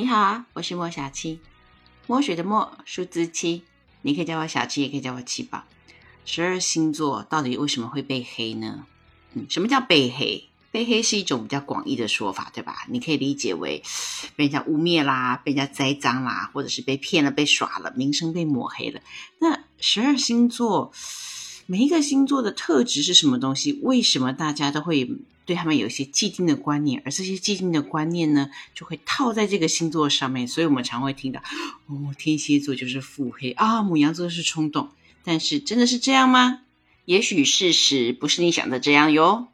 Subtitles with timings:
[0.00, 1.40] 你好啊，我是莫小七，
[2.06, 3.64] 墨水的墨，数字七，
[4.00, 5.62] 你可以叫我小七，也可以叫我七宝。
[6.24, 8.86] 十二星座到底为什么会被黑呢？
[9.34, 10.48] 嗯，什么叫被黑？
[10.70, 12.86] 被黑是一种比较广义的说法，对吧？
[12.88, 13.82] 你可以理解为
[14.36, 19.02] 被人家污蔑啦，被人家栽赃啦，或者是被骗了、被耍了，名声被抹黑了。
[19.38, 20.94] 那十二星座。
[21.66, 23.78] 每一个星座的特质是什么东西？
[23.82, 25.08] 为什么大家都会
[25.50, 27.02] 对他们有一些既定的观念？
[27.04, 30.46] 而这些既定的观念呢，就会套在这个星座上面。
[30.46, 31.42] 所以我们常会听到，
[31.86, 34.90] 哦，天蝎座就是腹黑啊，母羊座是冲动。
[35.24, 36.60] 但是真的是这样吗？
[37.04, 39.48] 也许事实不是你想的这样哟。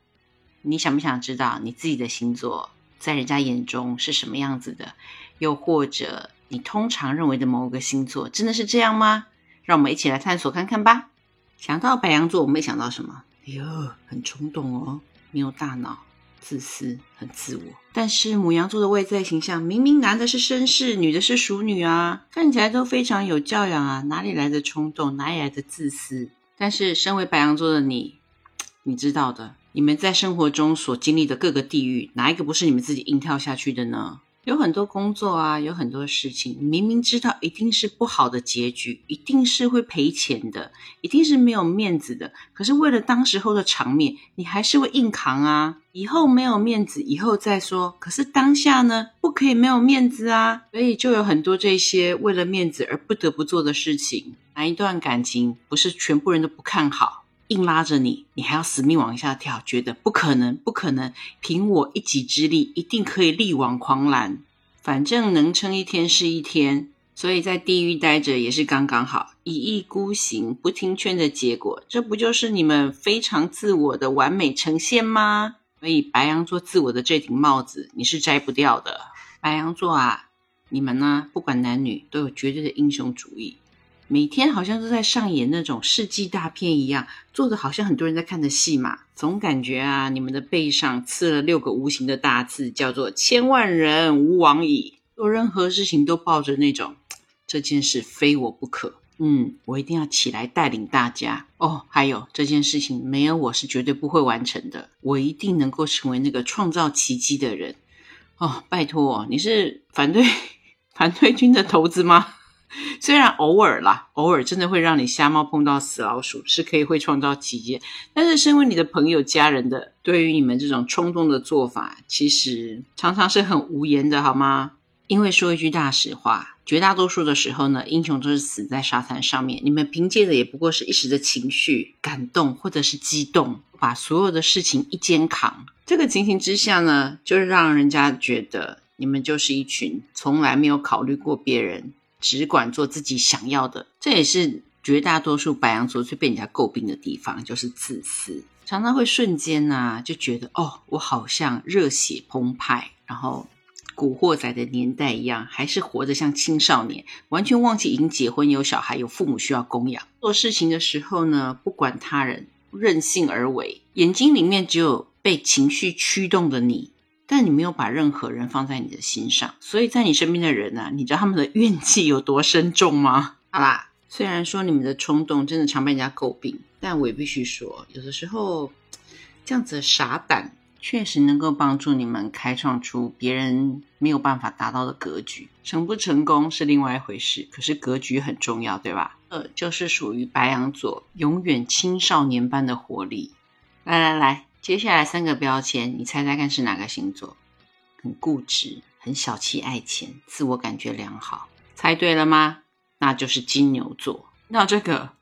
[0.61, 4.93] 你想不想知道你自己的星座在人家眼中是什么样子的？
[5.39, 9.29] 又或者你通常认为的某个星座真的是这样吗？
[9.65, 11.09] 让我们一起来探索看看吧。
[11.57, 13.23] 想到白羊座，我们会想到什么？
[13.47, 13.65] 哎呦，
[14.09, 15.01] 很冲动哦，
[15.37, 15.99] 没有大脑，
[16.41, 17.63] 自私，很自我。
[17.93, 25.19] 但是母羊座的外在形象，明明男的是绅士，女的是淑女啊，看起来都非常有教养啊，哪里来的冲动？
[25.19, 26.31] 哪里来的自私？
[26.57, 28.15] 但是身为白羊座的你，
[28.85, 34.21] 你知道的，你们在生活中所经历的各个地狱，哪一个不是你们自己硬跳下去的呢？
[34.47, 42.33] 有很多工作啊，有很多事情，明明知道一定是不好的结局，一定是会赔钱的，一定是没有面子的。
[42.53, 45.79] 可是为了当时候的场面，你还是会硬扛啊。
[45.91, 47.97] 以后没有面子，以后再说。
[47.99, 50.63] 可是当下呢，不可以没有面子啊。
[50.71, 54.37] 所以就有很多这些为了面子而不得不做的事情。
[54.55, 57.25] 哪一段感情不是全部人都不看好？
[57.49, 64.39] 硬拉着你，你还要死命往下跳，觉得不可能，不可能，凭我一己之力，一定可以力挽狂澜。
[64.83, 75.57] 反正能撑一天是一天，所以在地狱待着也是刚刚好，一意孤行，不听劝的结果，这不就是你们非常自我的完美呈现吗？
[75.79, 79.01] 所以白羊座自我的这顶帽子，你是摘不掉的。
[79.41, 80.29] 白羊座啊，
[80.69, 83.57] 你们呢，不管男女，都有绝对的英雄主义。
[84.09, 94.95] 每天好像都在上演那种世纪大片一样，做的好像很多人在看的戏码，总感觉啊，你们的背上刺了六个无形的大字，叫做“千万人吾往矣”。
[95.17, 96.95] 做任何事情都抱着那种
[97.47, 101.87] 这件事非我不可，嗯，我一定要起来带领大家哦。
[101.89, 107.75] 还有这件事情没有我是绝对不会完成的，我一定能够成为那个创造奇迹的人
[108.37, 108.63] 哦。
[108.69, 110.23] 拜托，你是反对
[110.95, 112.35] 反对军的头子吗？
[113.01, 117.81] 虽然偶尔啦，偶尔真的会让你瞎猫碰到死老鼠，是可以会创造奇迹。
[118.13, 124.73] 但是身为你的朋友、家人的，对于你们这种冲动的做法，其实常常是很无言的，好吗？
[125.07, 129.61] 因为说一句大实话，绝大多数的时候呢，英雄都是死在沙滩上面。
[129.63, 135.65] 你们凭借的也不过是一时的情绪、感动或者是激动，把所有的事情一肩扛。
[135.87, 141.93] 这个情形之下呢，就是让人家觉得你们就是一群从来没有考虑过别人。
[142.21, 153.47] 只管做自己想要的，这也是绝大多数白羊座最被人家诟病的地方，就是自私，常常会瞬间呢就觉得哦，我好像热血澎湃，然后
[153.95, 160.07] 古惑仔的年代一样，还是活得像青少年，完全忘记已经结婚有小孩，有父母需要供养。
[160.21, 166.91] 做事情的时候呢，不管他人，任性而为，眼睛里面只有被情绪驱动的你。
[167.27, 173.37] 但你没有把任何人放在你的心上，所以在你身边的人呢，你知道他们的怨气有多深重吗？
[173.51, 178.73] 好啦，虽然说你们的冲动真的常被人家诟病，但我也必须说，有的时候
[179.45, 185.49] 这样子的傻胆确实能够帮助你们开创出别人没有办法达到的格局。
[185.65, 189.19] 成不成功是另外一回事，可是格局很重要，对吧？
[189.31, 193.33] 呃，就是属于白羊座永远青少年般的活力。
[193.83, 194.45] 来来来。
[194.67, 197.37] 接下来三个标签，你猜猜看是哪个星座？
[198.03, 201.47] 很固执，很小气，爱钱，自我感觉良好。
[201.77, 202.65] 猜对了吗？
[202.99, 204.29] 那就是金牛座。
[204.49, 205.13] 那这个，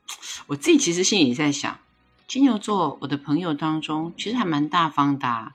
[0.47, 1.79] 我自己其实心里在想，
[2.27, 5.53] 金牛座，我的朋友当中其实还蛮大方的。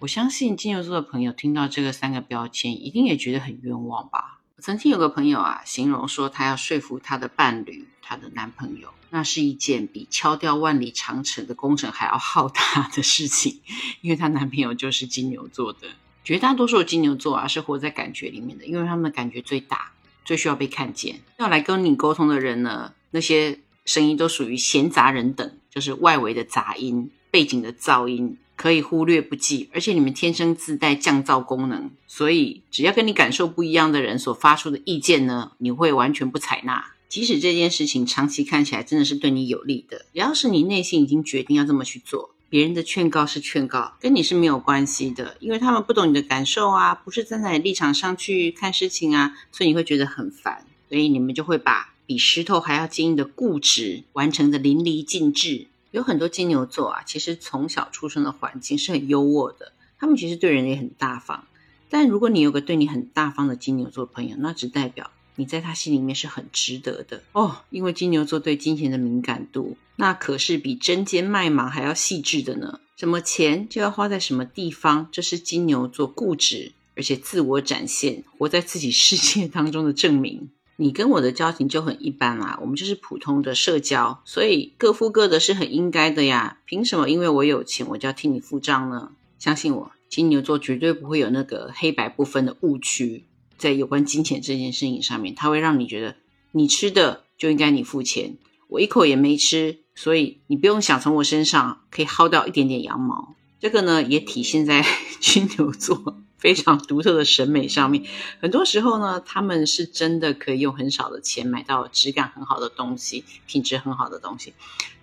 [0.00, 4.39] 我相信金牛座的朋友听到这个三个标签，一定也觉得很冤枉吧。
[4.60, 13.60] 曾经有个朋友啊，形容说他要说服他的伴侣，她的男朋友，那是一件比敲掉万里长城的工程还要浩大的事情，
[14.00, 15.88] 因为她男朋友就是金牛座的。
[16.22, 19.92] 绝大多数金牛座啊，是活在感觉里面的，因为他们的感觉最大，
[20.24, 21.20] 最需要被看见。
[21.38, 28.36] 要来跟你沟通的人呢，那些声音都属于闲杂人等，就是外围的杂音、背景的噪音。
[28.60, 36.92] 可以忽略不计，而且你们天生自带降噪功能，所以只要跟你感受不一样的人所发出的意见呢，你会完全不采纳。
[37.08, 55.68] 即使这件事情长期看起来真的是对你有利的，只要是你内心已经决定要这么去做，别人的劝告是劝告，跟你是没有关系的，因为他们不懂你的感受啊，不是站在立场上去看事情啊，所以你会觉得很烦，所以你们就会把比石头还要坚硬的固执完成的淋漓尽致。
[55.90, 61.46] 有很多金牛座啊，其实从小出生的环境是很优渥的，他们其实对人也很大方。
[61.88, 67.62] 但如果你有个对你很大方的金牛座朋友，那只代表你在他心里面是很值得的哦。
[67.70, 72.78] 因为金牛座对金钱的敏感度，那可是比针尖麦芒还要细致的呢。
[72.96, 80.50] 什么钱就要花在什么地方，这是金牛座固执而且自我展现、活在自己世界当中的证明。
[80.80, 86.56] 你跟我的交情就很一般啦，我们就是普通的社交，所以各付各的是很应该的呀。
[86.64, 89.12] 凭什么因为我有钱我就要替你付账呢？
[89.38, 93.24] 相信我，金牛座绝对不会有那个黑白不分的误区，
[93.58, 96.16] 在有关金钱这件事情上面，它会让你觉得
[96.52, 98.38] 你吃的就应该你付钱，
[98.68, 103.34] 我一口也没吃，所以你不用想从我身上可以薅到一点点羊毛。
[103.60, 104.82] 这个呢，也体现在
[105.20, 106.16] 金牛座。
[106.40, 108.02] 非常独特的审美上面，
[108.40, 114.54] 很多时候呢，他们是真的可以用很少的钱买到质感很好的东西，品质很好的东西。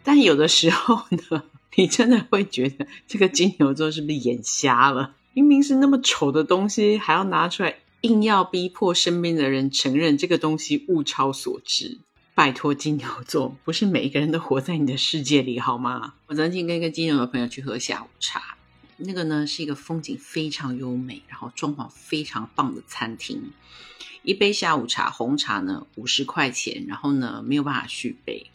[0.03, 1.43] 但有的时候呢，
[1.75, 5.13] 你真的会觉得这个金牛座是不是眼瞎了？
[5.33, 11.99] 明明是那么丑的东西，还要拿出来，硬要逼迫身边的人承认这个东西物超所值。
[12.33, 16.15] 拜托金牛座，不是每一个人都活在你的世界里好吗？
[16.25, 18.56] 我曾经跟一个金牛的朋友去喝下午茶。
[18.97, 23.51] 那个呢是一个风景非常优美，然后装潢非常棒的餐厅。
[24.23, 28.47] 一杯下午茶红茶呢五十块钱，然后呢没有办法续杯。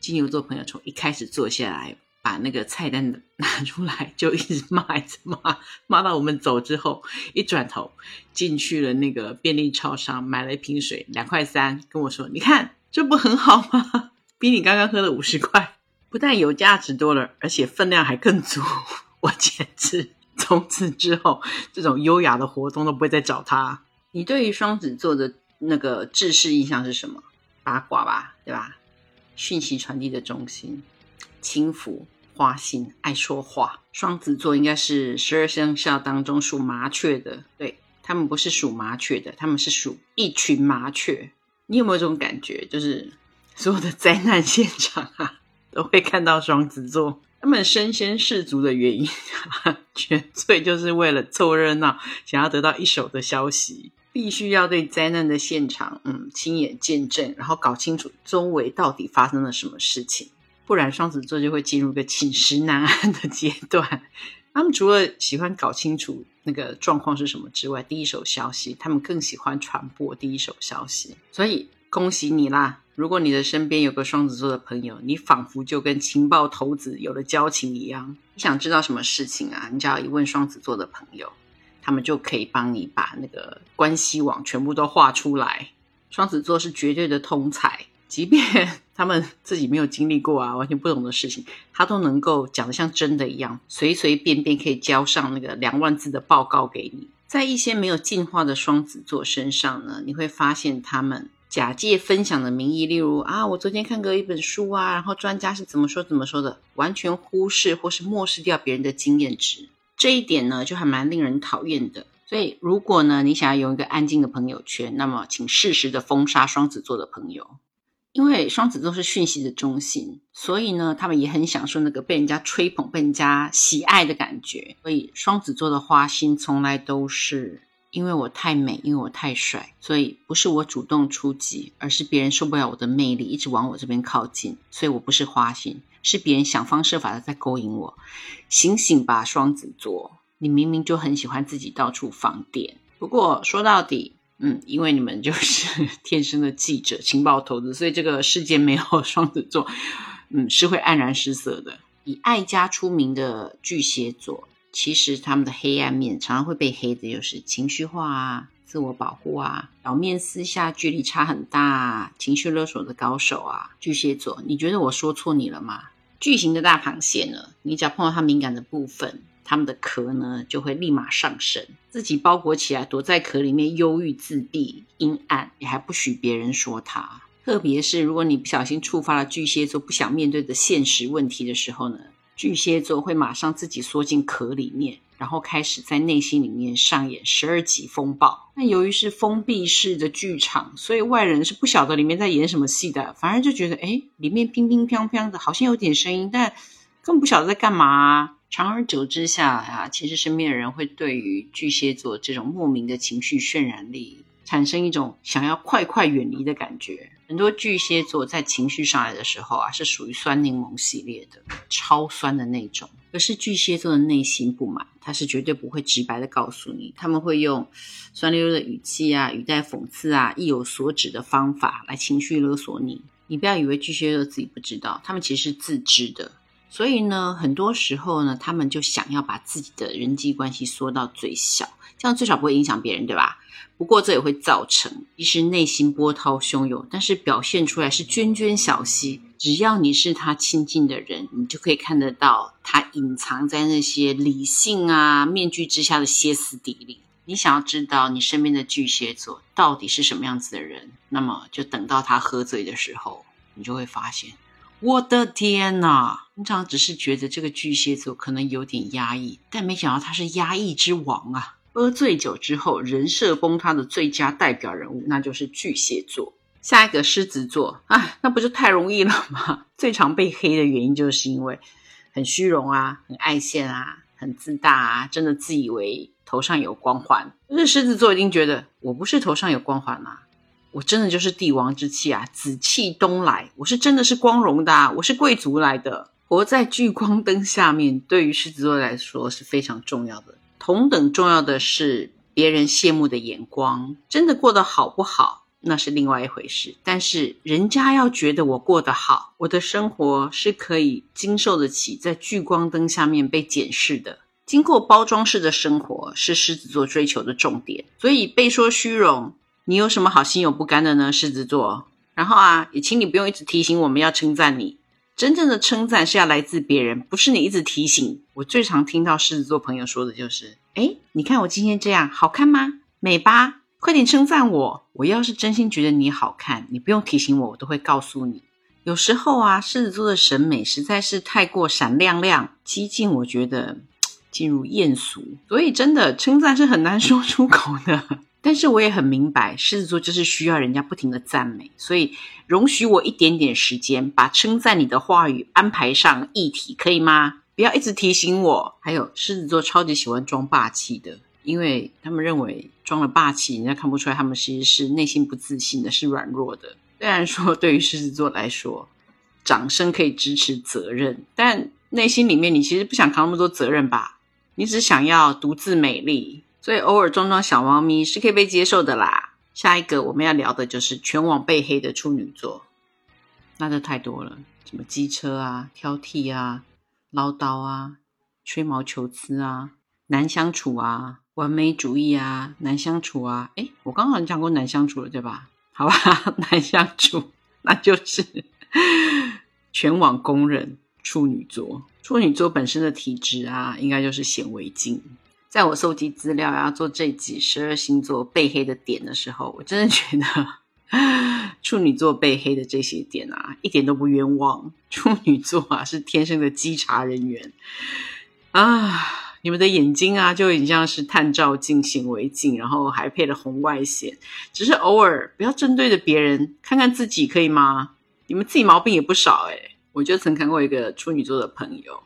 [0.00, 7.02] 金牛座朋友从一开始坐下来，把那个菜单 拿出来，就一直骂，一直骂，骂到我们走之后，
[7.34, 7.92] 一转头
[8.32, 14.10] 进去了那个便利超商，买了一瓶水，两块三，跟我说：“你看这不很好吗？
[14.38, 15.76] 比你刚刚喝的五十块，
[16.10, 18.60] 不但有价值多了，而且分量还更足。”
[19.26, 21.42] 我简直从此之后，
[21.72, 23.82] 这种优雅的活动都不会再找他。
[24.12, 27.22] 你对于双子座的那个制式印象是什么？
[27.64, 28.76] 八卦吧，对吧？
[29.34, 30.84] 讯息传递的中心，
[31.40, 33.80] 轻浮、花心、爱说话。
[33.92, 41.32] 双子座应该是十二生肖当中属麻雀的，对他们不是属麻雀的，他们是属一群麻雀。
[41.66, 42.64] 你有没有这种感觉？
[42.66, 43.12] 就是
[43.56, 45.40] 所有的灾难现场啊，
[45.72, 47.20] 都会看到双子座。
[47.46, 49.08] 他们身先士卒的原因，
[49.94, 60.30] 纯粹就是为了凑热闹，想要得到一手的消息，必须要对灾难的现场，嗯，亲眼见证，然后搞清楚周围到底发生了什么事情，
[60.66, 64.02] 不然双子座就会进入个寝食难安的阶段。
[64.52, 72.80] 他们除了喜欢搞清楚那个状况是什么之外，第一手消息，他们更喜欢传播第一手消息，所以恭喜你啦！
[72.94, 78.14] 如果你的身边有个双子座的朋友，你仿佛就跟情报头子有了交情一样。
[78.34, 79.70] 你想知道什么事情啊？
[79.72, 81.32] 你只要一问双子座的朋友，
[81.80, 85.70] 他们就可以帮你把那个关系网全部都画出来。
[86.10, 88.44] 双子座是绝对的通才，即便
[88.94, 97.08] 他们自己没有经历过啊，完全不懂的事情，他都能够讲得像真的一样，随随便便可以交上那个两万字的报告给你。
[97.26, 101.30] 在一些没有进化的双子座身上呢，你会发现他们。
[101.56, 112.04] 假借分享的名义，例如啊，我昨天看过一本书啊，然后专家是怎么说怎么说的，完全忽视或是漠视掉别人的经验值，这一点呢，就还蛮令人讨厌的。
[112.26, 117.46] 所以，如果呢，你想要有一个安静的朋友圈，那么请适时的封杀双子座的朋友，
[118.12, 124.76] 因为双子座是讯息的中心，所以呢，他们也很享受那个被人家吹捧、被人家喜爱的感觉。
[124.82, 127.62] 所以，双子座的花心从来都是。
[127.96, 134.58] 因为我太美，因为我太帅，所以不是我主动出击，而是别人受不了我的魅力，一直往我这边靠近。
[134.70, 137.96] 所以我不是花心，是别人想方设法的在勾引我。
[138.50, 142.76] 醒醒吧，双子座，你明明就很喜欢自己到处放电。
[142.98, 149.66] 不过说到底，嗯，因为你们就是 天生的记者、情报头子，所以这个世界没有双子座，
[150.28, 151.78] 嗯，是会黯然失色的。
[152.04, 154.46] 以爱家出名的巨蟹座。
[154.76, 163.70] 其实他们的黑暗面常常会被黑的，就是情绪化啊、自我保护啊、表面私下距离差很大、啊情绪勒索的高手啊。
[163.80, 165.84] 巨蟹座，你觉得我说错你了吗？
[166.20, 167.54] 巨型的大螃蟹呢？
[167.62, 177.22] 你只要碰到它敏感的部分，它们的壳呢就会立马上升，自己包裹起来，躲在壳里面忧郁自闭、阴暗，也还不许别人说它。
[177.46, 181.98] 特别是如果你不小心触发了巨蟹座不想面对的现实问题的时候呢？
[182.36, 188.52] 巨蟹座会马上自己缩进壳里面，然后开始在内心里面上演十二级风暴。
[188.54, 196.52] 那由于是封闭式的剧场，所以外人是不晓得里面在演什么戏的，反而就觉得哎，里面乒乒乓乓的，好像有点声音，但
[197.02, 198.34] 根本不晓得在干嘛。
[198.48, 207.10] 长而久之下啊，其实身边的人会对于巨蟹座这种莫名的情绪渲染力，产生一种想要快快远离的感觉。
[207.28, 212.88] 很多巨蟹座在情绪上来的时候啊，是属于酸柠檬系列的，超酸的那种。
[213.10, 217.66] 可是巨蟹座的内心不满，他是绝对不会直白的告诉你，他们会用
[218.12, 223.02] 酸溜溜的语气啊，语带讽刺啊，意有所指的方法来情绪勒索你。
[223.26, 226.30] 你不要以为巨蟹座自己不知道，他们其实是自知的。
[226.68, 231.68] 所以呢，很多时候呢，他们就想要把自己的人际关系缩到最小，
[231.98, 233.38] 这样最少不会影响别人，对吧？
[233.78, 239.20] 不过这也会造成，其实内心波涛汹涌，但是表现出来是涓涓小溪。
[239.38, 247.00] 只要你是他亲近的人，你就可以看得到他隐藏在那些理性啊面具之下的歇斯底里。
[247.26, 254.32] 你想要知道你身边的巨蟹座到底是什么样子的人，那么就等到他喝醉的时候，你就会发现。
[254.80, 256.20] 我的天呐！
[256.34, 261.55] 通常只是觉得这个巨蟹座可能有点压抑，但没想到他是压抑之王啊！
[261.76, 266.32] 喝醉酒之后人设崩塌的最佳代表人物，那就是巨蟹座。
[266.62, 269.66] 下一个狮子座，啊，那不就太容易了吗？
[269.76, 271.60] 最常被黑的原因就是因为
[272.14, 277.34] 很虚荣啊，很爱现啊，很自大啊，真的自以为头上有光环。
[277.46, 280.22] 可是狮子座一定觉得我不是头上有光环啊。
[280.72, 283.50] 我真的就是帝王之气啊，紫气东来。
[283.56, 290.38] 我是真的是光荣的，啊我是贵族来的，活在聚光灯下面，对于狮子座来说是非常重要的。
[290.58, 296.74] 同等重要的是别人羡慕的眼光，真的过得好不好，那是另外一回事。
[296.84, 304.18] 但是人家要觉得我过得好，我的生活是可以经受得起在聚光灯下面被检视的。
[304.44, 309.34] 经过包装式的生活是狮子座追求的重点，所以被说虚荣。
[309.64, 311.88] 你有什么好心有不甘的呢，狮子座？
[312.14, 314.76] 然后啊，也请你不用一直提醒我们要称赞你。
[315.16, 318.20] 真正的称赞是要来自别人，不是你一直提醒。
[318.34, 322.74] 我最常听到狮子座朋友说的就是：哎，你看我今天这样好看吗？
[323.00, 323.62] 美吧？
[323.80, 324.86] 快点称赞我！
[324.92, 328.42] 我要是真心觉得你好看，你不用提醒我，我都会告诉你。
[328.84, 333.78] 有时候啊，狮子座的审美实在是太过闪亮亮、激进，我觉得
[334.30, 338.20] 进入艳俗，所以真的称赞是很难说出口的。
[338.46, 342.12] 但是我也很明白，狮子座就是需要人家不停的赞美，所以
[342.46, 347.40] 容许我一点点时间，把称赞你的话语安排上议题，可以吗？
[347.56, 348.76] 不要一直提醒我。
[348.78, 356.76] 还有，狮子座超级喜欢装霸气的，因为他们认为装了霸气，人家看不出来他们其实是内心不自信的，是软弱的。
[357.00, 358.88] 虽然说对于狮子座来说，
[359.42, 364.20] 掌声可以支持责任，但内心里面你其实不想扛那么多责任吧？
[364.54, 366.44] 你只想要独自美丽。
[366.66, 369.34] 所以偶尔装装小猫咪是可以被接受的啦。
[369.54, 372.64] 下一个我们要聊的就是全网被黑的处女座，
[373.58, 374.36] 那就太多了，
[374.68, 376.64] 什么机车啊、挑剔啊、
[377.12, 377.98] 唠叨啊、
[378.44, 379.70] 吹毛求疵啊、
[380.08, 383.52] 难相处啊、完美主义啊、难相处啊。
[383.54, 385.48] 诶我刚刚讲过难相处了，对吧？
[385.72, 385.94] 好吧，
[386.50, 387.30] 难相处，
[387.62, 388.26] 那就是
[389.72, 391.84] 全网公认处女座。
[392.02, 395.00] 处女座本身的体质啊，应该就是显微镜。
[395.48, 400.24] 在我收集资料然后做这集十二星座被黑的点的时候，我真的觉得
[401.62, 404.72] 处女座被黑的这些点啊，一点都不冤枉。
[404.90, 407.52] 处女座啊，是天生的稽查人员
[408.52, 408.92] 啊，
[409.42, 414.18] 你们的眼睛啊，就已经像是探照镜、显微镜，然后还配了红外线。
[414.52, 417.92] 只是偶尔不要针对着别人，看看自己可以吗？
[418.26, 422.02] 你们自己毛病也不少诶我就曾看过一个处女座的朋友。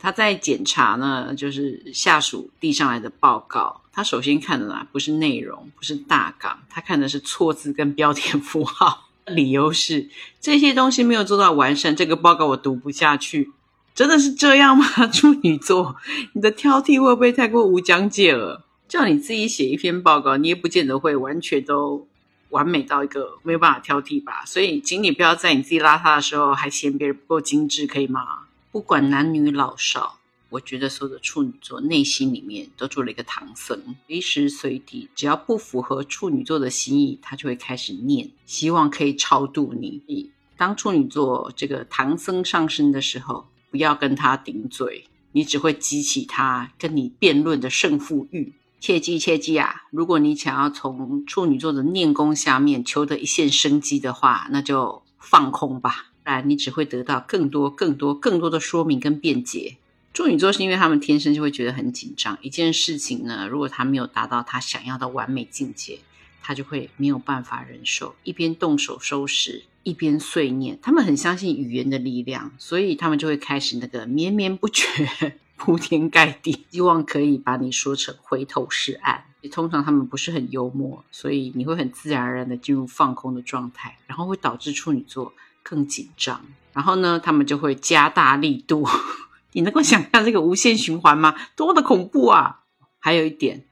[0.00, 3.82] 他在检查呢，就是下属递上来的报告。
[3.92, 9.08] 他首先看的呢，不是内容，不是大纲，他看的是错字跟标点符号。
[9.26, 10.08] 理由是
[10.40, 13.50] 这些东西没有做到完善，这个报告我读不下去。
[13.92, 14.86] 真的是这样吗？
[15.08, 15.96] 处女座，
[16.34, 18.64] 你的挑剔会不会太过无讲解了？
[18.86, 22.06] 叫你自己写一篇报告，你也不见得会完全都
[22.50, 24.44] 完美到一个没有办法挑剔吧。
[24.46, 28.45] 所以，请你不要在你自己邋遢的时候还嫌别人不够精致，可以吗？
[28.70, 30.18] 不管男女老少，
[30.50, 40.30] 我觉得所有的处女座内心里面都住了一个唐僧，随时随地只要不符合处女座的心意，他就会开始念，希望可以超度你。
[40.56, 48.54] 当处女座这个唐僧上身的时候，不要跟他顶嘴，你只会激起他跟你辩论的胜负欲。
[48.78, 49.84] 切记切记啊！
[49.90, 56.12] 如果你想要从处女座的念功下面求得一线生机的话，那就放空吧。
[56.34, 59.76] 然你只会得到更多、更多、更多的说明跟辩解。
[60.12, 65.98] 处女座是因为他们天生就会觉得很紧张，一件事情呢，如果他没有达到他想要的完美境界，
[66.42, 70.78] 他就会没有办法忍受，一边动手收拾，一边碎念。
[70.80, 74.84] 他们很相信语言的力量，所以他们就会开始那个绵绵不绝、
[75.56, 79.24] 铺天盖地，希望可以把你说成回头是岸。
[79.52, 85.32] 通常他们不是很幽默，所以你会很自然而然的进入放空的状态，然后会导致处女座
[85.68, 86.44] 更紧张。
[86.72, 88.86] 然后呢，他们就会加大力度。
[89.52, 91.34] 你能够想象这个无限循环吗？
[91.56, 92.60] 多么的恐怖啊！
[93.00, 93.64] 还有一点。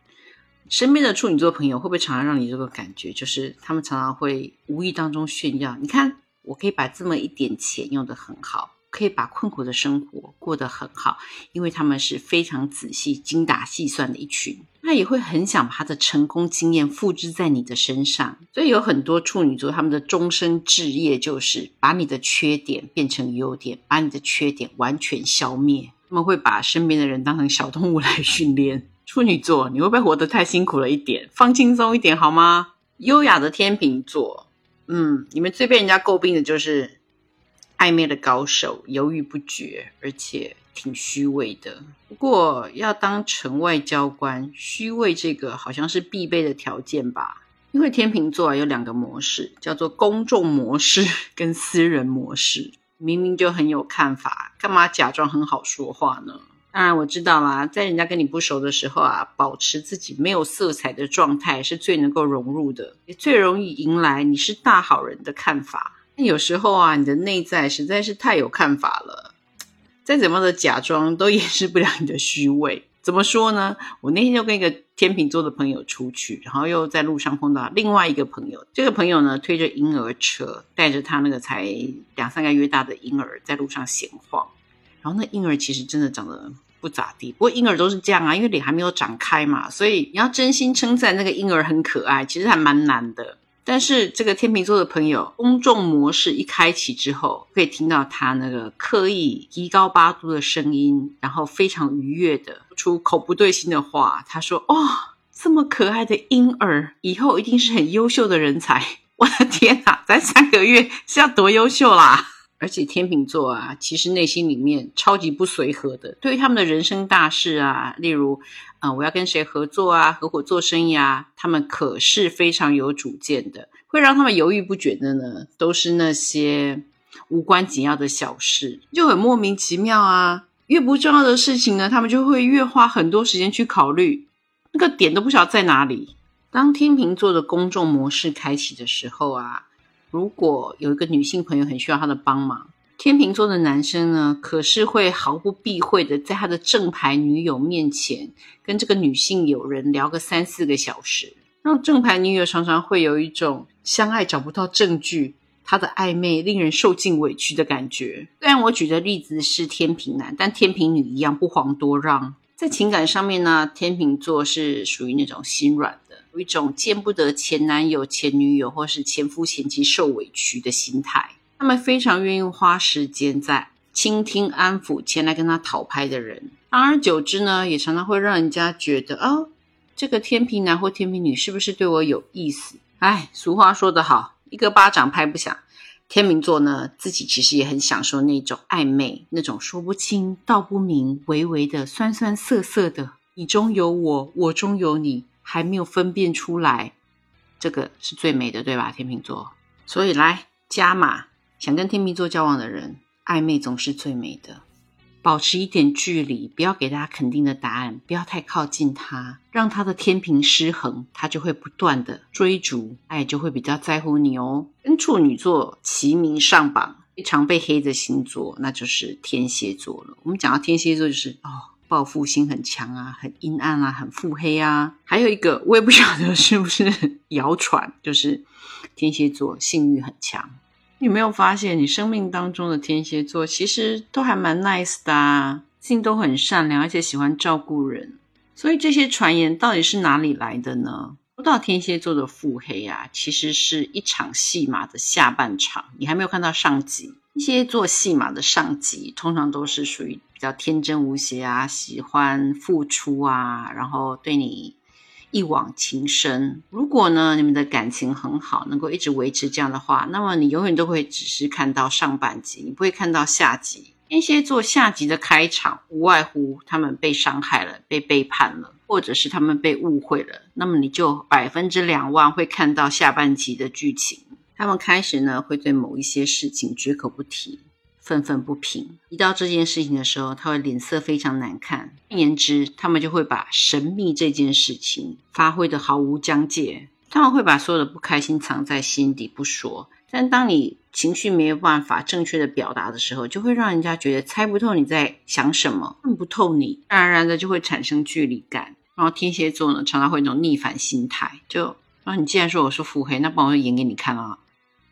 [0.71, 11.19] 身边的处女座朋友会不会常常让你这个感觉，就是他们常常会无意当中炫耀，你看我可以把这么一点钱用得很好，可以把困苦的生活过得很好，
[11.53, 14.65] 因为他们是非常仔细、精打细算的一群。
[14.95, 25.91] 也会很想把他的成功经验复制在你的身上，所以有很多处女座他们的终身志业就是把你的缺点变成优点，把你的缺点完全消灭。
[26.09, 28.89] 他们会把身边的人当成小动物来训练。
[29.07, 31.29] 处女座，你会不会活得太辛苦了一点？
[31.33, 32.69] 放轻松一点好吗？
[32.99, 34.47] 优雅的天秤座，
[34.87, 37.01] 嗯，你们最被人家诟病的就是
[37.77, 41.83] 暧昧的高手，犹豫不决，而且挺虚伪的。
[42.09, 47.43] 不过要当成外交官，虚伪这个好像是必备的条件吧？
[47.73, 51.05] 因为天秤座有两个模式，叫做公众模式
[51.35, 52.73] 跟私人模式。
[52.99, 56.41] 明明就很有看法，干嘛假装很好说话呢？
[56.71, 65.97] 当然我知道啦，在人家跟你不熟的时候啊，保持自己没有色彩的状态是最能够融入的，也最容易迎来你是大好人的看法。
[66.17, 69.34] 那有时候啊，你的内在实在是太有看法了，
[70.05, 72.85] 再怎么的假装都掩饰不了你的虚伪。
[73.03, 73.77] 怎么说呢？
[74.01, 78.65] 我那天就跟一个天秤座的朋友出去，然后又在路上碰到另外一个朋友。
[78.73, 81.67] 这个朋友呢，推着婴儿车，带着他那个才
[82.15, 84.47] 两三个月大的婴儿在路上闲晃。
[85.03, 86.53] 然后那婴儿其实真的长得。
[86.81, 93.39] 不咋地，不过婴儿都是这样啊，因为脸还没有长开嘛，所以你要真心称赞那个婴儿很可爱，其实还蛮难的。
[93.65, 104.23] 但是这个天秤座的朋友，公众模式一开启之后，可以听到他那个刻意提高八度的声音，然后非常愉悦的出口不对心的话。
[104.29, 104.89] 他说：“哦，
[105.33, 112.34] 这么可爱的婴儿，以后一定是很优秀的人才。”我的天哪，咱三个月是要多优秀啦！
[112.65, 116.17] 而且天秤座啊，其实内心里面超级不随和的。
[116.19, 118.41] 对于他们的人生大事啊，例如，
[118.79, 123.69] 啊，我要跟谁合作啊，合伙做生意啊，他们可是非常有主见的。
[123.87, 126.81] 会让他们犹豫不决的呢，都是那些
[127.29, 130.45] 无关紧要的小事，就很莫名其妙啊。
[130.69, 134.27] 越不重要的事情呢，他们就会越花很多时间去考虑，
[134.73, 136.17] 那个点都不晓得在哪里。
[136.51, 139.67] 当天秤座的公众模式开启的时候啊。
[140.15, 148.31] 如果有一个女性朋友很需要他的帮忙，天秤座的男生呢，可是会毫不避讳的在他的正牌女友面前
[148.63, 158.29] 跟这个女性友人聊个三四个小时，让正牌女友常常会有一种相爱找不到证据，他的暧昧令人受尽委屈的感觉。
[158.39, 162.37] 虽然我举的例子是天平男，但天平女一样不遑多让。
[162.55, 165.99] 在情感上面呢，天秤座是属于那种心软。
[166.35, 176.51] 有一种见不得前男友、前女友或是前夫、前妻受委屈的心态，他们非常愿意花时间在倾听、安抚前来跟他讨拍的人。
[176.73, 179.49] 长而久之呢，也常常会让人家觉得，哦，
[179.95, 182.79] 这个天平男或天平女是不是对我有意思？
[182.99, 185.57] 哎，俗话说得好，一个巴掌拍不响。
[186.09, 195.23] 天秤座呢，自己其实也很享受那种暧昧，那种说不清道不明、微微的酸酸涩涩的，你中有我，我中有你。
[195.45, 196.95] 还没有分辨出来，
[197.61, 198.91] 这个是最美的，对吧？
[198.91, 199.53] 天秤座，
[199.87, 201.27] 所以来加码，
[201.61, 204.63] 想跟天秤座交往的人，暧昧总是最美的。
[205.23, 214.67] 保持一点距离，不要给大家肯定的答案，不要太靠近他，让他的天平失衡，他就会不断的追逐，爱就会比较在乎你哦。
[214.83, 220.19] 跟处女座齐名上榜，非常被黑的星座，那就是天蝎座了。
[220.25, 221.74] 我们讲到天蝎座，就是哦。
[221.95, 224.97] 报复心很强啊，很阴暗啊，很腹黑啊。
[225.05, 228.43] 还有一个，我也不晓得是不是谣传，就是
[228.97, 230.51] 天蝎座性欲很强。
[230.99, 238.19] 你有没有发现，你生命当中的天蝎座其实都还蛮 nice 的啊，性都很善良，而且喜欢照顾人。
[238.57, 241.17] 所以这些传言到底是哪里来的呢？
[241.37, 247.15] 说到天蝎座的腹黑啊，其实是一场戏码的下半场，你还没有看到上集。
[247.35, 254.77] 一些做戏码的上级，通常都是属于比较天真无邪啊，喜欢付出啊，然后对你
[255.33, 256.63] 一往情深。
[256.71, 263.91] 如果呢，你们的感情很好，能够一直维持这样的话，那么你永远都会只是看到上半集，你不会看到下集。
[264.09, 274.21] 天蝎座下集的开场，无外乎他们被伤害了，被背叛了，或者是他们被误会了，那么你就百分之两万会看到下半集的剧情。
[274.57, 277.61] 他们开始呢会对某一些事情绝口不提。
[278.01, 281.97] 愤愤不平，一到这件事情的时候，他会脸色非常难看。
[282.11, 286.91] 换言之，他们就会把神秘这件事情发挥的毫无疆界。
[287.09, 298.77] 他们会把所有的不开心藏在心底不说，但当你情绪没有办法正确的表达的时候，就会让人家觉得猜不透你在想什么，看不透你，自然而然的就会产生距离感。
[298.97, 304.41] 然后天蝎座呢，常常会有一种逆反心态，就啊，你既然说我是腹黑，那帮我就演给你看啊。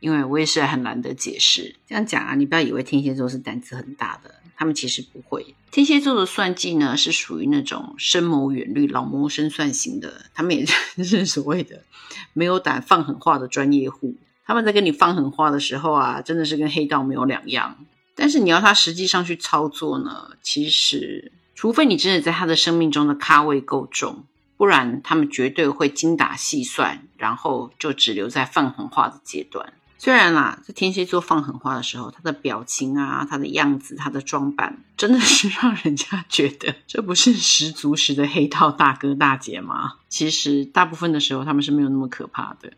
[0.03, 5.55] 因为我也是很难得解释，这样讲啊，你不要以为天蝎座是胆子很大的，他们其实不会。
[5.71, 10.67] 天蝎座的算计呢，是属于那种深谋远虑、老谋深算型的，他们也
[11.05, 11.85] 是所谓的
[12.33, 14.17] 没有胆放狠话的专业户。
[14.45, 17.79] 他们在跟你放狠话的时候啊，真的是跟黑道没有两样。
[18.17, 24.25] 但是你要他实际上去操作呢，其实除非你真的在他的生命中的咖位够重，
[24.57, 29.73] 不然他们绝对会精打细算，然后就只留在放狠话的阶段。
[30.05, 39.93] 虽然啦，在天蝎座放狠话的时候，他的表情啊，他的样子，他的装扮，真的是让人家觉得这不是十足十的黑道大哥大姐吗？
[40.09, 42.73] 其实大部分的时候，他们是没有那么可怕的。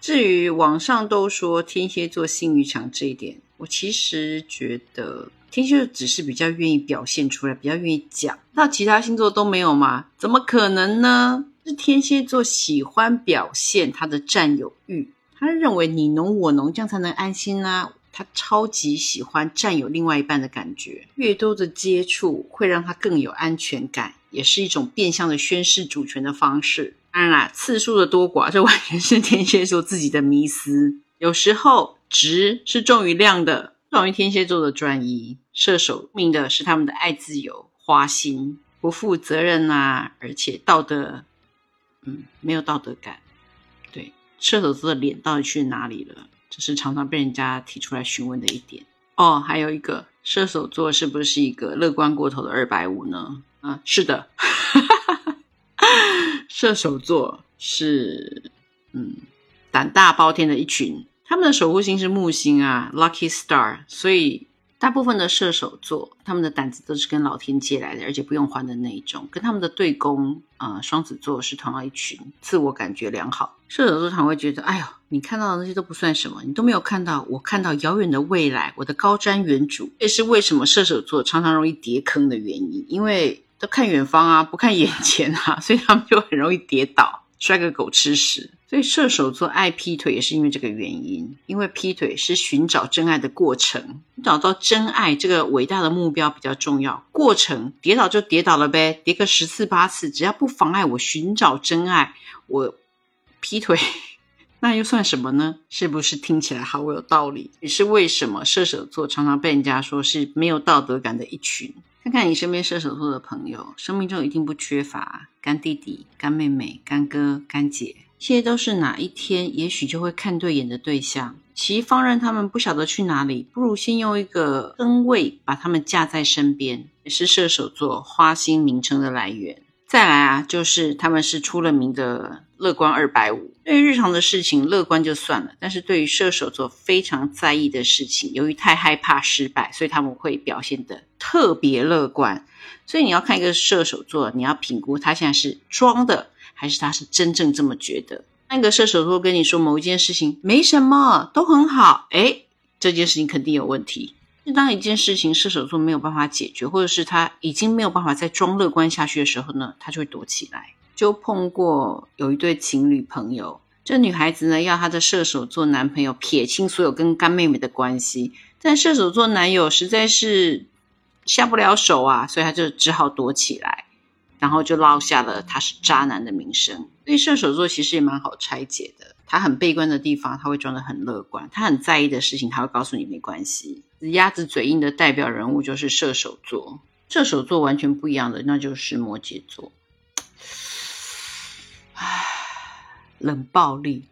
[0.00, 8.36] 至于网上都说天蝎座性欲强这一点，我其实觉得天蝎座只是比较愿意表现出来，比较愿意讲。
[8.54, 10.06] 那其他星座都没有吗？
[10.18, 11.44] 怎么可能呢？
[11.64, 15.12] 是天蝎座喜欢表现他的占有欲。
[15.38, 17.92] 他认为你侬我侬，这样才能安心啊！
[18.12, 26.96] 他超级喜欢占有另外一半的感觉，越多的接触会让他更有安全感，也是一种变相的宣示主权的方式。
[27.12, 30.94] 当然啦，次数的多寡，这完全是天蝎座自己的迷思。
[31.18, 35.36] 有时候值是重于量的，重于天蝎座的专一。
[35.52, 41.24] 射手命的是他们的爱自由、花心、不负责任啊，而且道德，
[42.04, 43.18] 嗯，没有道德感。
[44.38, 46.28] 射手座的脸到底去哪里了？
[46.48, 48.84] 这是常常被人家提出来询问的一点
[49.16, 49.40] 哦。
[49.40, 53.42] 还有一个，射手座是不是一个乐观过头的二百五呢？
[53.60, 54.28] 啊，是的，
[56.48, 58.50] 射手座是
[58.92, 59.14] 嗯
[59.70, 64.46] 胆大包天的一群，他们的守护星是木星啊，Lucky Star，所以。
[64.78, 69.26] 大部分的射手座，他们的胆子都是跟老天借来的，而且不用还的那一种。
[69.30, 73.56] 跟他们的对宫啊，双子座是同样一群，自我感觉良好。
[73.68, 79.90] 射手座常会觉得，哎呦，你看到的那些都不算什么，你都没有看到我看到遥远的未来，我的高瞻远瞩。
[79.98, 87.22] 这是为什么射手座常常容易跌坑的原因，因为都看远方啊，不看眼前啊， 所以他们就很容易跌倒。
[87.38, 91.36] 摔个狗吃屎，所以射手座爱劈腿也是因为这个原因。
[91.46, 97.04] 因为劈腿是寻找真爱的过程，找到真爱这个伟大的目标比较重要。
[97.12, 102.14] 过程跌倒就跌倒了呗，跌个十次八次，只要不妨碍我寻找真爱，
[102.48, 102.74] 我
[103.40, 103.78] 劈腿
[104.60, 105.56] 那又算什么呢？
[105.68, 107.50] 是不是听起来好有道理？
[107.60, 111.74] 也是为什么射手座常常被人家说是没有道德感的一群？
[112.02, 121.36] 看看你身边射手座的朋友，生命中一定不缺乏干弟弟、干妹妹、干哥、干姐，这些都是哪一天也许就会看对眼的对象。
[121.54, 129.62] 其放任他们不晓得去哪里，不如先用一个恩位把他们架在身边，也是射手座花心名称的来源。
[129.86, 142.44] 再来啊，就是他们是出了名的乐观二百五，对于日常的事情乐观就算了，但是对于射手座非常在意的事情，由于太害怕失败，所以他们会表现的特别乐观。
[142.84, 148.24] 所以你要看一个射手座，你要评估他现在是装的，还是他是真正这么觉得。
[148.48, 152.42] 那个射手座跟你说某一件事情没什么，都很好，哎，
[152.80, 154.14] 这件事情肯定有问题。
[154.44, 160.74] 是当一件事情射手座没有办法解决，或者是他已经没有办法再装乐观下去的时候呢，他就会躲起来。
[160.94, 170.66] 就碰过有一对情侣朋友，这女孩子呢要她的射手座男朋友撇清所有跟干妹妹的关系，但射手座男友实在是
[171.24, 173.85] 下不了手啊，所以他就只好躲起来，
[174.38, 176.88] 然后就落下了他是渣男的名声。
[177.04, 179.14] 所以射手座其实也蛮好拆解的。
[179.26, 183.84] 他很悲观的地方，他会装得很乐观；他很在意的事情，他会告诉你没关系。
[184.00, 189.72] 鸭子嘴硬的代表人物就是射手座，射手座完全不一样的，那就是摩羯座。
[191.94, 192.24] 唉，
[193.18, 194.04] 冷暴力，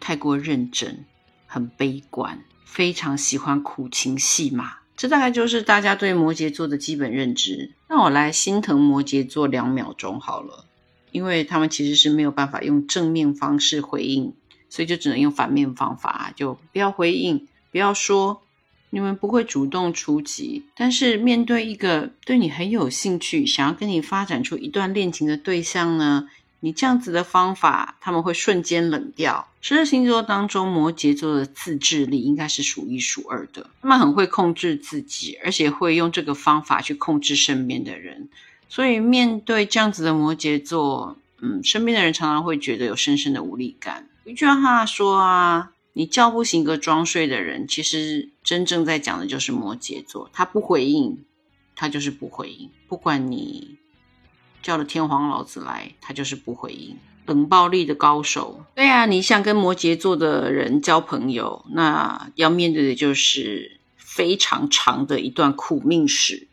[0.00, 1.06] 太过认真，
[1.46, 4.81] 很悲观，非常喜欢苦情戏码。
[4.96, 7.72] 这大概就是大家对摩羯座的基本认知。
[7.88, 10.64] 那我来心疼摩羯座两秒钟好了，
[11.10, 14.34] 因为他们其实是没有办法用正面方式回应。
[14.70, 18.40] 所以就只能用反面方法，就不要回应，不要说，
[18.88, 20.62] 你们不会主动出击。
[20.74, 26.30] 但是面对一个对你很有兴趣、想要跟你发展出一段恋情的对象呢，
[26.64, 29.48] 你这样子的方法，他们会瞬间冷掉。
[29.60, 33.68] 十二星座当中，摩羯座的自制力应该是数一数二的。
[33.80, 38.28] 他们很会控制自己，而且会用这个方法去控制身边的人。
[38.68, 44.08] 所以面对这样子的摩羯座，嗯，身边的人常常会觉得有深深的无力感。
[44.24, 50.30] 一句话说啊，你叫不醒一个装睡的人，其实真正在讲的就是摩羯座。
[50.32, 51.24] 他不回应，
[51.74, 53.78] 他就是不回应，不管你
[54.62, 56.96] 叫了天皇老子来，他就是不回应。
[57.26, 66.48] 冷暴力的高手，对啊，你想跟摩羯座的人交朋友，那要面对的就是非常长的一段苦命史。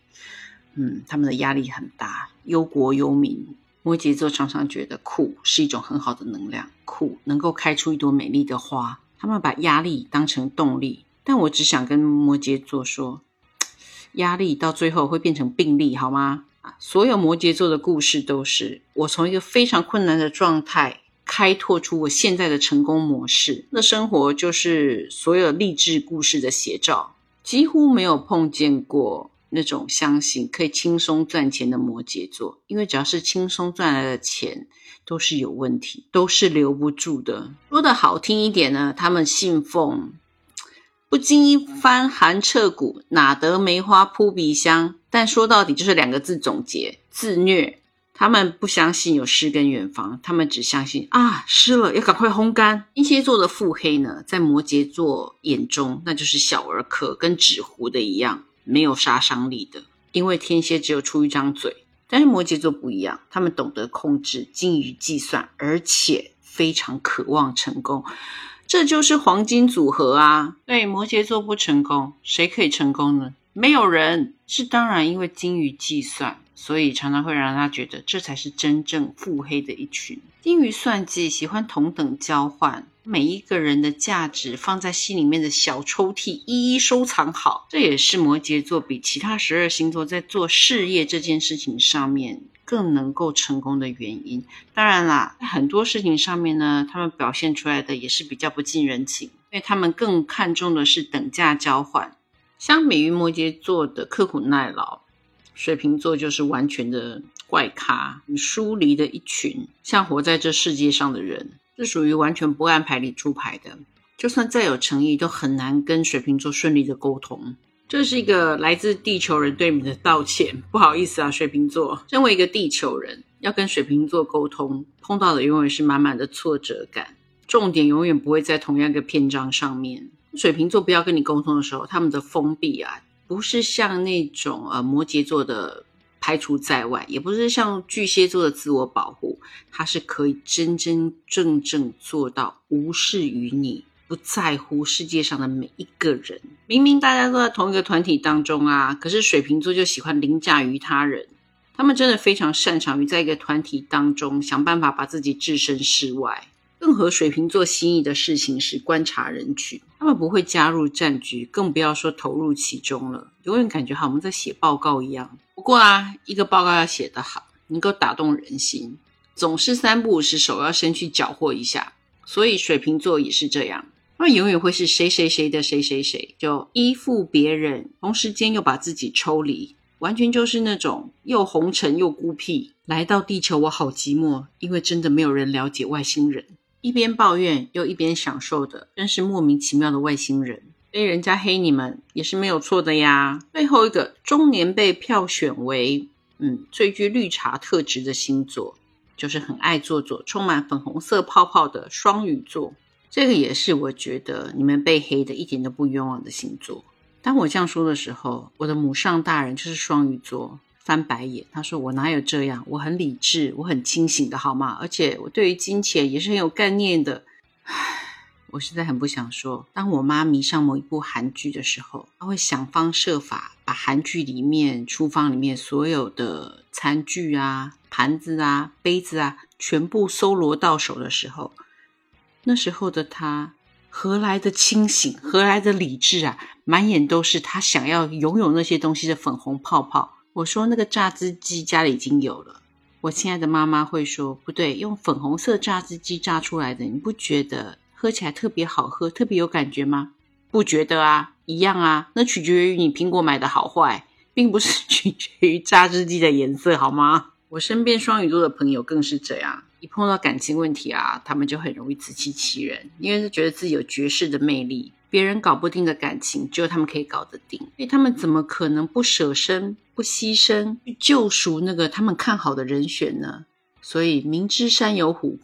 [0.76, 3.56] 嗯，他们的压力很大，忧国忧民。
[3.82, 9.00] 摩羯座常常觉得苦是一种很好的能量，苦能够开出一朵美丽的花。
[9.18, 13.22] 他们把压力当成动力，但我只想跟摩羯座说，
[14.14, 16.46] 压力到最后会变成病力，好吗？
[16.80, 23.66] 所有摩羯座的故事都是我从一个非常困难的状态开拓出我现在的成功模式。
[23.72, 27.16] 那生活就是所有励志故事的写照。
[27.44, 34.68] 几乎没有碰见过那种相信可以轻松赚钱的摩羯座，因为只要是轻松赚来的钱
[35.06, 37.52] 都是有问题，都是留不住的。
[37.70, 40.14] 说的好听一点呢，他们信奉。
[41.10, 44.94] 不经一番寒彻骨，哪得梅花扑鼻香？
[45.10, 47.76] 但说到底就是两个字总结：自虐。
[48.14, 52.84] 他们不相信有诗跟远方，他们只相信啊，湿了要赶快烘干。
[52.94, 59.84] 天蝎座的腹黑呢，在摩羯座眼中，那就是小儿科，跟纸糊的一样，没有杀伤力的。
[60.12, 68.04] 因为天蝎只有出一张嘴，但是摩羯座不一样，他们懂得控制、精于计算，而且非常渴望成功。
[68.68, 70.58] 这就是黄金组合啊！
[70.66, 73.34] 对，摩羯座不成功，谁可以成功呢？
[73.54, 74.34] 没有人。
[74.48, 80.20] 是当然，因为精于计算，所以常常会让他觉得这才是真正腹黑的一群。
[80.42, 87.68] 精于算计，喜欢同等交换，每一个人的价值放在心里面的小抽屉，一一收藏好。
[87.70, 92.42] 这也是摩羯座比其他十二星座在做事业这件事情上面。
[92.66, 102.16] 更能够成功的原因，当然啦，很多事情上面呢，他们表现出来的也是比较不近人情，因为他们更看重的是等价交换。
[102.60, 105.00] 相比于摩羯座的刻苦耐劳，
[105.56, 113.80] 水瓶座就是完全的怪咖，疏离的一群，像活在这世界上的人，是属于完全不按牌理出牌的，
[114.18, 117.56] 就算再有诚意，都很难跟水瓶座顺利的沟通。
[117.88, 122.04] 这是一个来自地球人对你的道歉，不好意思啊，水瓶座。
[122.10, 127.16] 身为一个地球人，要跟水瓶座沟通，碰到的永远是满满的挫折感，
[127.48, 130.10] 重点永远不会在同样一个篇章上面。
[130.36, 135.86] 水瓶座不要跟你沟通的时候，他们的封闭啊，不是像那种呃摩羯座的
[136.20, 139.40] 排除在外，也不是像巨蟹座的自我保护，
[139.72, 143.86] 它是可以真真正正做到无视于你。
[144.08, 151.28] 不在乎世界上的每一个人，明明大家都在同一个团体当中啊，可是水瓶座就喜欢凌驾于他人。
[151.76, 156.48] 他们真的非常擅长于在一个团体当中想办法把自己置身事外。
[156.80, 163.34] 更合水瓶座心意的事情是观察人群，他们不会加入战局，更不要说投入其中了。
[163.44, 165.38] 永远感觉好像在写报告一样。
[165.54, 168.98] 不过啊，一个报告要写得好，能够打动人心，
[169.36, 171.94] 总是三不五时手要伸去搅和一下。
[172.26, 173.86] 所以水瓶座也是这样。
[174.18, 182.72] 他们永远会是谁谁谁的谁谁谁，就依附别人，同时间又把自己抽离，完全就是那种又红尘又孤僻。
[182.86, 186.46] 来到地球，我好寂寞，因为真的没有人了解外星人。
[186.82, 190.62] 一边抱怨又一边享受的，真是莫名其妙的外星人。
[190.92, 193.40] 被人家黑你们也是没有错的呀。
[193.54, 196.08] 最后一个中年被票选为
[196.40, 198.76] 嗯最具绿茶特质的星座，
[199.16, 202.74] 就是很爱做作、充满粉红色泡泡的双鱼座。
[203.12, 206.84] 这个也是我觉得你们被黑的一点都不冤枉的星座。
[207.22, 211.46] 当我这样说的时候，我的母上大人就是双鱼座，翻白眼。
[211.52, 212.64] 他说：“我哪有这样？
[212.66, 214.76] 我很理智，我很清醒的，好吗？
[214.82, 217.24] 而且我对于金钱也是很有概念的。”
[217.66, 217.76] 唉，
[218.48, 219.68] 我实在很不想说。
[219.72, 231.52] 当我妈迷上某一部韩剧的时候，她会想方设法把韩剧里面厨房里面所有的餐具啊、盘子啊、杯子啊，全部搜罗到手的时候。
[232.46, 233.54] 那时候的他，
[233.92, 236.40] 何来的清醒，何来的理智啊？
[236.64, 240.16] 满眼都是他想要拥有那些东西的粉红泡泡。
[240.40, 242.62] 我说那个榨汁机家里已经有了。
[243.02, 250.14] 我亲爱的妈妈会说不对，用粉红色榨汁机榨出来的，你不觉得喝起来特别好喝，特别有感觉吗？
[250.50, 252.10] 不觉得啊，一样啊。
[252.14, 257.32] 那取决于你苹果买的好坏，并不是 取决于榨汁机的颜色，好吗？
[257.50, 259.64] 我身边双鱼座的朋友更是这样。
[259.82, 267.60] 一碰到感情问题啊，他们就很容易自欺欺人，因为是觉得自己有绝世的魅力，别人搞不定的感情，只有他们可以搞得定。
[267.60, 273.46] 所以他们怎么可能不舍身、不牺牲去救赎那个他们看好的人选呢？
[273.82, 275.40] 所以明知山有虎，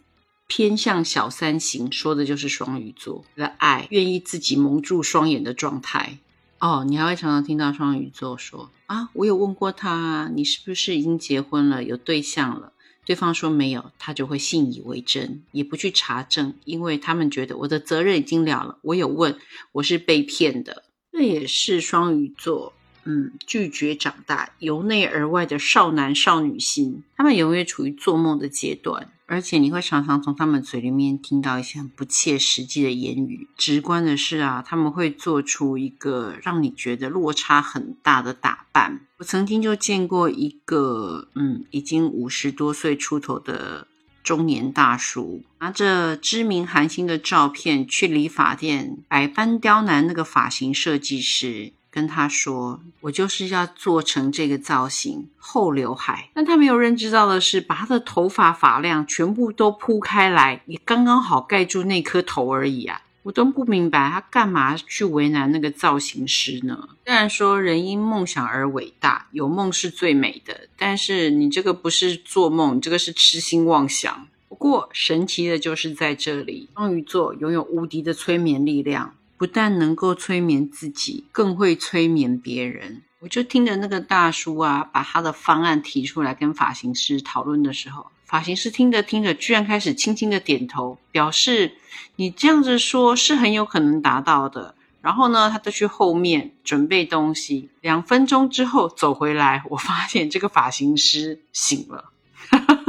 [0.46, 6.18] 偏向小三行，说的就是双鱼座的爱，愿意自己蒙住双眼的状态。
[6.58, 12.72] 哦，你还会常常听到双鱼座说啊，我有问过他，你是不是已经结婚了，有对象了？
[13.06, 18.78] 对方说没有，他就会信以为真，也不去查证，因为他们觉得我的责任已经了了。
[18.82, 19.38] 我有问，
[19.72, 29.12] 我是被骗的，这也是双鱼座，嗯，拒绝长大，由内而外的少男少女心，他们永远处于做梦的阶段。
[29.26, 33.48] 而且你会常常从他们嘴里面听到一些很不切实际的言语。
[33.56, 39.00] 直观的是啊，他们会做出一个让你觉得落差很大的打扮。
[39.18, 43.88] 我曾经就见过一个，嗯，已经五十多岁出头的
[44.22, 51.72] 中年大叔，拿着知名韩星的照片去理发店，百般刁难那个发型设计师。
[51.96, 56.28] 跟他说，我就是要做成这个造型，后刘海。
[56.34, 63.00] 但他没有认知到的是，把他的头发发量全部都铺开来，也刚刚好盖住那颗头而已啊！
[63.22, 66.90] 我都不明白他干嘛去为难那个造型师呢？
[67.06, 74.28] 虽然说人因梦想而伟大，有梦是最美的，但是你这个不是做梦，你这个是痴心妄想。
[74.50, 79.14] 不过神奇的就是在这里，双鱼座拥有无敌的催眠力量。
[79.36, 83.02] 不但能够催眠自己，更会催眠别人。
[83.20, 91.72] 我就听着那个大叔啊，把他的方案提出来跟发型师讨论的时候，发型师听着听着，居然开始轻轻的点头，表示
[92.16, 94.74] 你这样子说是很有可能达到的。
[95.00, 97.68] 然后呢，他就去后面准备东西。
[97.80, 102.10] 两分钟之后走回来，我发现这个发型师醒了，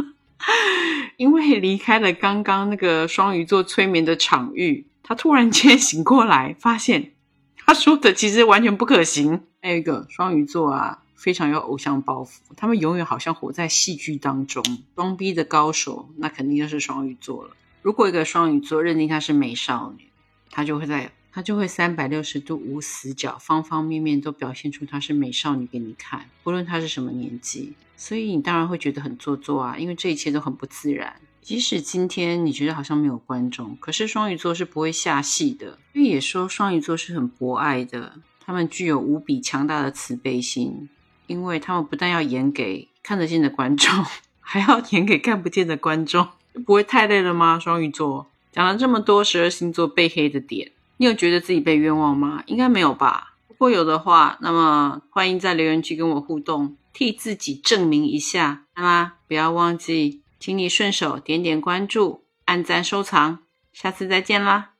[1.18, 4.86] 因为离开了刚刚那个双鱼座催眠的场域。
[5.08, 7.14] 他突然间 醒过来，发现
[7.56, 9.44] 他说的其实完全不可行。
[9.62, 14.62] 还有一个双鱼座啊，非常有偶像包袱，他们永远好像活在戏剧当中。
[14.96, 17.52] 装逼的高手，那肯定就是双鱼座了。
[17.82, 20.10] 如果一个双鱼座认定她是美少女，
[20.52, 27.74] 他就会在他就会三百六十度无死角，方方面面都表现出她是美少女给你看，不论她是什么年纪。
[27.96, 31.16] 所以你当然会觉得很做作啊，因为这一切都很不自然。
[31.48, 35.80] 即使今天你觉得好像没有观众，可是双鱼座是不会下戏的。
[35.94, 40.90] 因为也说双鱼座是很博爱的，他们具有无比强大的慈悲心，
[41.26, 44.04] 因为他们不但要演给看得见的观众，
[44.42, 46.28] 还要演给看不见的观众，
[46.66, 47.58] 不会太累了吗？
[47.58, 52.44] 双鱼座讲了这么多十二星座被黑的点，你有觉得自己被冤枉吗？
[52.48, 53.36] 应该没有吧。
[53.48, 59.14] 如果有的话，那么欢迎在留言区跟我互动，替自己证明一下，好吗？
[59.30, 60.20] 不要忘记。
[60.40, 63.40] 请你顺手点点关注、按赞、收藏，
[63.74, 64.77] 下次再见啦！